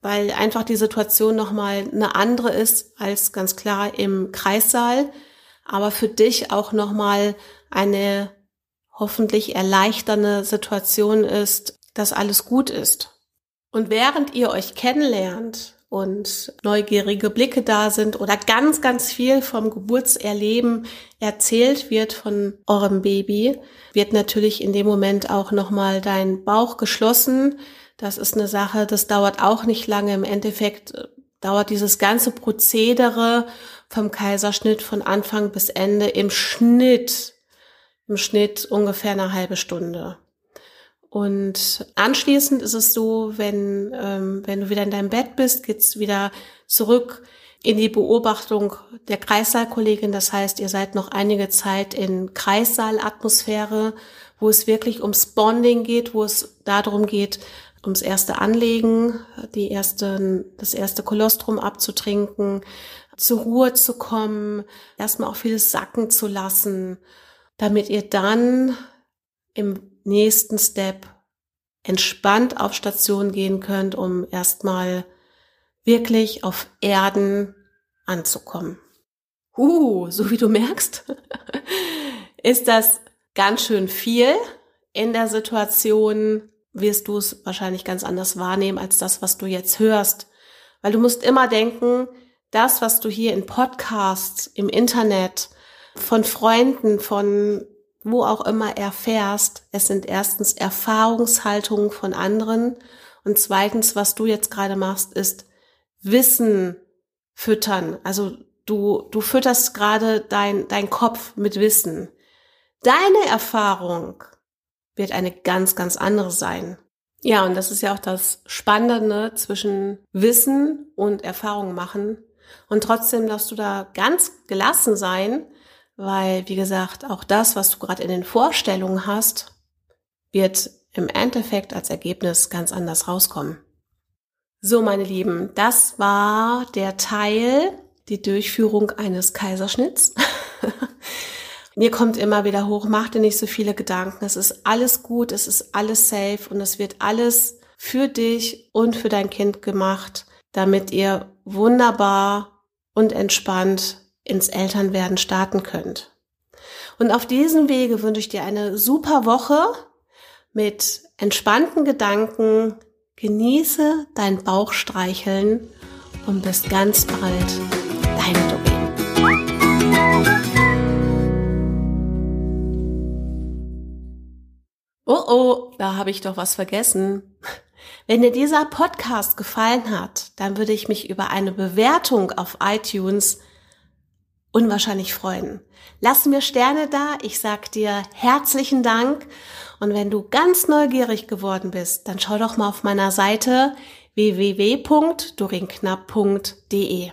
weil 0.00 0.30
einfach 0.30 0.62
die 0.62 0.76
Situation 0.76 1.34
nochmal 1.34 1.88
eine 1.92 2.14
andere 2.14 2.50
ist 2.50 3.00
als 3.00 3.32
ganz 3.32 3.56
klar 3.56 3.98
im 3.98 4.30
Kreissaal, 4.30 5.12
aber 5.64 5.90
für 5.90 6.08
dich 6.08 6.52
auch 6.52 6.72
nochmal 6.72 7.34
eine 7.70 8.30
hoffentlich 8.92 9.56
erleichternde 9.56 10.44
Situation 10.44 11.24
ist, 11.24 11.78
dass 11.94 12.12
alles 12.12 12.44
gut 12.44 12.70
ist. 12.70 13.20
Und 13.70 13.90
während 13.90 14.34
ihr 14.34 14.50
euch 14.50 14.74
kennenlernt 14.74 15.75
und 15.96 16.52
neugierige 16.62 17.30
Blicke 17.30 17.62
da 17.62 17.88
sind 17.88 18.20
oder 18.20 18.36
ganz, 18.36 18.82
ganz 18.82 19.10
viel 19.10 19.40
vom 19.40 19.70
Geburtserleben 19.70 20.84
erzählt 21.20 21.90
wird 21.90 22.12
von 22.12 22.52
eurem 22.66 23.00
Baby, 23.00 23.58
wird 23.94 24.12
natürlich 24.12 24.62
in 24.62 24.74
dem 24.74 24.86
Moment 24.86 25.30
auch 25.30 25.52
nochmal 25.52 26.02
dein 26.02 26.44
Bauch 26.44 26.76
geschlossen. 26.76 27.58
Das 27.96 28.18
ist 28.18 28.34
eine 28.34 28.46
Sache, 28.46 28.84
das 28.84 29.06
dauert 29.06 29.42
auch 29.42 29.64
nicht 29.64 29.86
lange. 29.86 30.12
Im 30.12 30.24
Endeffekt 30.24 30.94
äh, 30.94 31.04
dauert 31.40 31.70
dieses 31.70 31.98
ganze 31.98 32.30
Prozedere 32.30 33.46
vom 33.88 34.10
Kaiserschnitt 34.10 34.82
von 34.82 35.00
Anfang 35.00 35.50
bis 35.50 35.70
Ende 35.70 36.08
im 36.08 36.28
Schnitt 36.28 37.32
im 38.06 38.18
Schnitt 38.18 38.66
ungefähr 38.66 39.12
eine 39.12 39.32
halbe 39.32 39.56
Stunde. 39.56 40.18
Und 41.16 41.86
anschließend 41.94 42.60
ist 42.60 42.74
es 42.74 42.92
so, 42.92 43.32
wenn, 43.38 43.90
ähm, 43.98 44.42
wenn 44.44 44.60
du 44.60 44.68
wieder 44.68 44.82
in 44.82 44.90
deinem 44.90 45.08
Bett 45.08 45.34
bist, 45.34 45.64
geht's 45.64 45.98
wieder 45.98 46.30
zurück 46.66 47.22
in 47.62 47.78
die 47.78 47.88
Beobachtung 47.88 48.74
der 49.08 49.16
Kreissaalkollegin. 49.16 50.12
Das 50.12 50.34
heißt, 50.34 50.60
ihr 50.60 50.68
seid 50.68 50.94
noch 50.94 51.08
einige 51.08 51.48
Zeit 51.48 51.94
in 51.94 52.34
Kreissaalatmosphäre, 52.34 53.94
wo 54.38 54.50
es 54.50 54.66
wirklich 54.66 55.00
ums 55.00 55.24
Bonding 55.24 55.84
geht, 55.84 56.12
wo 56.12 56.22
es 56.22 56.58
darum 56.66 57.06
geht, 57.06 57.40
ums 57.82 58.02
erste 58.02 58.38
Anlegen, 58.42 59.18
die 59.54 59.70
erste, 59.70 60.44
das 60.58 60.74
erste 60.74 61.02
Kolostrum 61.02 61.58
abzutrinken, 61.58 62.60
zur 63.16 63.40
Ruhe 63.40 63.72
zu 63.72 63.94
kommen, 63.94 64.64
erstmal 64.98 65.30
auch 65.30 65.36
vieles 65.36 65.70
sacken 65.70 66.10
zu 66.10 66.26
lassen 66.26 66.98
damit 67.58 67.88
ihr 67.88 68.02
dann 68.02 68.76
im 69.54 69.95
nächsten 70.06 70.58
Step 70.58 71.06
entspannt 71.82 72.60
auf 72.60 72.74
Station 72.74 73.32
gehen 73.32 73.60
könnt, 73.60 73.94
um 73.94 74.26
erstmal 74.30 75.04
wirklich 75.84 76.44
auf 76.44 76.66
Erden 76.80 77.54
anzukommen. 78.06 78.78
Uh, 79.56 80.10
so 80.10 80.30
wie 80.30 80.36
du 80.36 80.48
merkst, 80.48 81.04
ist 82.42 82.68
das 82.68 83.00
ganz 83.34 83.64
schön 83.64 83.88
viel. 83.88 84.34
In 84.92 85.12
der 85.12 85.28
Situation 85.28 86.48
wirst 86.72 87.08
du 87.08 87.16
es 87.18 87.44
wahrscheinlich 87.44 87.84
ganz 87.84 88.04
anders 88.04 88.38
wahrnehmen 88.38 88.78
als 88.78 88.98
das, 88.98 89.22
was 89.22 89.38
du 89.38 89.46
jetzt 89.46 89.78
hörst. 89.78 90.26
Weil 90.82 90.92
du 90.92 90.98
musst 90.98 91.22
immer 91.22 91.48
denken, 91.48 92.08
das, 92.50 92.82
was 92.82 93.00
du 93.00 93.08
hier 93.08 93.32
in 93.32 93.46
Podcasts, 93.46 94.46
im 94.46 94.68
Internet, 94.68 95.50
von 95.94 96.24
Freunden, 96.24 97.00
von 97.00 97.66
wo 98.08 98.22
auch 98.22 98.46
immer 98.46 98.76
erfährst, 98.76 99.64
es 99.72 99.88
sind 99.88 100.06
erstens 100.06 100.52
Erfahrungshaltungen 100.52 101.90
von 101.90 102.14
anderen 102.14 102.76
und 103.24 103.36
zweitens, 103.36 103.96
was 103.96 104.14
du 104.14 104.26
jetzt 104.26 104.52
gerade 104.52 104.76
machst, 104.76 105.12
ist 105.14 105.44
Wissen 106.02 106.76
füttern. 107.34 107.98
Also 108.04 108.36
du, 108.64 109.08
du 109.10 109.20
fütterst 109.20 109.74
gerade 109.74 110.20
dein, 110.20 110.68
dein 110.68 110.88
Kopf 110.88 111.34
mit 111.34 111.58
Wissen. 111.58 112.08
Deine 112.82 113.26
Erfahrung 113.28 114.22
wird 114.94 115.10
eine 115.10 115.32
ganz, 115.32 115.74
ganz 115.74 115.96
andere 115.96 116.30
sein. 116.30 116.78
Ja, 117.22 117.44
und 117.44 117.56
das 117.56 117.72
ist 117.72 117.80
ja 117.82 117.92
auch 117.92 117.98
das 117.98 118.40
Spannende 118.46 119.32
zwischen 119.34 119.98
Wissen 120.12 120.92
und 120.94 121.24
Erfahrung 121.24 121.74
machen. 121.74 122.18
Und 122.68 122.84
trotzdem 122.84 123.26
darfst 123.26 123.50
du 123.50 123.56
da 123.56 123.88
ganz 123.94 124.30
gelassen 124.46 124.96
sein, 124.96 125.44
weil, 125.96 126.48
wie 126.48 126.56
gesagt, 126.56 127.04
auch 127.08 127.24
das, 127.24 127.56
was 127.56 127.70
du 127.70 127.78
gerade 127.78 128.02
in 128.02 128.08
den 128.08 128.24
Vorstellungen 128.24 129.06
hast, 129.06 129.54
wird 130.32 130.70
im 130.92 131.08
Endeffekt 131.08 131.74
als 131.74 131.90
Ergebnis 131.90 132.50
ganz 132.50 132.72
anders 132.72 133.08
rauskommen. 133.08 133.58
So, 134.60 134.82
meine 134.82 135.04
Lieben, 135.04 135.50
das 135.54 135.98
war 135.98 136.66
der 136.74 136.96
Teil, 136.96 137.72
die 138.08 138.22
Durchführung 138.22 138.90
eines 138.92 139.32
Kaiserschnitts. 139.32 140.14
Mir 141.76 141.90
kommt 141.90 142.16
immer 142.16 142.44
wieder 142.44 142.66
hoch, 142.66 142.86
mach 142.88 143.10
dir 143.10 143.20
nicht 143.20 143.38
so 143.38 143.46
viele 143.46 143.74
Gedanken. 143.74 144.24
Es 144.24 144.36
ist 144.36 144.66
alles 144.66 145.02
gut, 145.02 145.30
es 145.30 145.46
ist 145.46 145.74
alles 145.74 146.08
safe 146.08 146.48
und 146.48 146.60
es 146.60 146.78
wird 146.78 146.96
alles 147.00 147.60
für 147.76 148.08
dich 148.08 148.70
und 148.72 148.96
für 148.96 149.10
dein 149.10 149.28
Kind 149.28 149.60
gemacht, 149.60 150.24
damit 150.52 150.90
ihr 150.90 151.30
wunderbar 151.44 152.64
und 152.94 153.12
entspannt 153.12 154.05
ins 154.26 154.48
Elternwerden 154.48 155.16
starten 155.16 155.62
könnt. 155.62 156.10
Und 156.98 157.10
auf 157.12 157.26
diesem 157.26 157.68
Wege 157.68 158.02
wünsche 158.02 158.20
ich 158.20 158.28
dir 158.28 158.42
eine 158.42 158.76
super 158.76 159.24
Woche 159.24 159.58
mit 160.52 161.02
entspannten 161.16 161.84
Gedanken. 161.84 162.76
Genieße 163.16 164.06
dein 164.14 164.42
Bauchstreicheln 164.42 165.68
und 166.26 166.42
bis 166.42 166.68
ganz 166.68 167.06
bald. 167.06 167.46
Deine 168.18 168.48
Doreen. 168.50 168.76
Oh 175.08 175.22
oh, 175.28 175.72
da 175.78 175.94
habe 175.94 176.10
ich 176.10 176.20
doch 176.20 176.36
was 176.36 176.56
vergessen. 176.56 177.36
Wenn 178.06 178.22
dir 178.22 178.32
dieser 178.32 178.64
Podcast 178.64 179.36
gefallen 179.36 179.90
hat, 179.96 180.32
dann 180.36 180.56
würde 180.56 180.72
ich 180.72 180.88
mich 180.88 181.08
über 181.08 181.30
eine 181.30 181.52
Bewertung 181.52 182.32
auf 182.32 182.58
iTunes 182.60 183.38
unwahrscheinlich 184.56 185.12
freuen. 185.12 185.60
Lass 186.00 186.24
mir 186.24 186.40
Sterne 186.40 186.88
da, 186.88 187.18
ich 187.20 187.40
sag 187.40 187.70
dir 187.72 188.02
herzlichen 188.14 188.82
Dank 188.82 189.26
und 189.80 189.92
wenn 189.92 190.10
du 190.10 190.26
ganz 190.30 190.66
neugierig 190.66 191.28
geworden 191.28 191.70
bist, 191.70 192.08
dann 192.08 192.18
schau 192.18 192.38
doch 192.38 192.56
mal 192.56 192.70
auf 192.70 192.82
meiner 192.82 193.10
Seite 193.10 193.76
www.dorinknapp.de. 194.14 197.10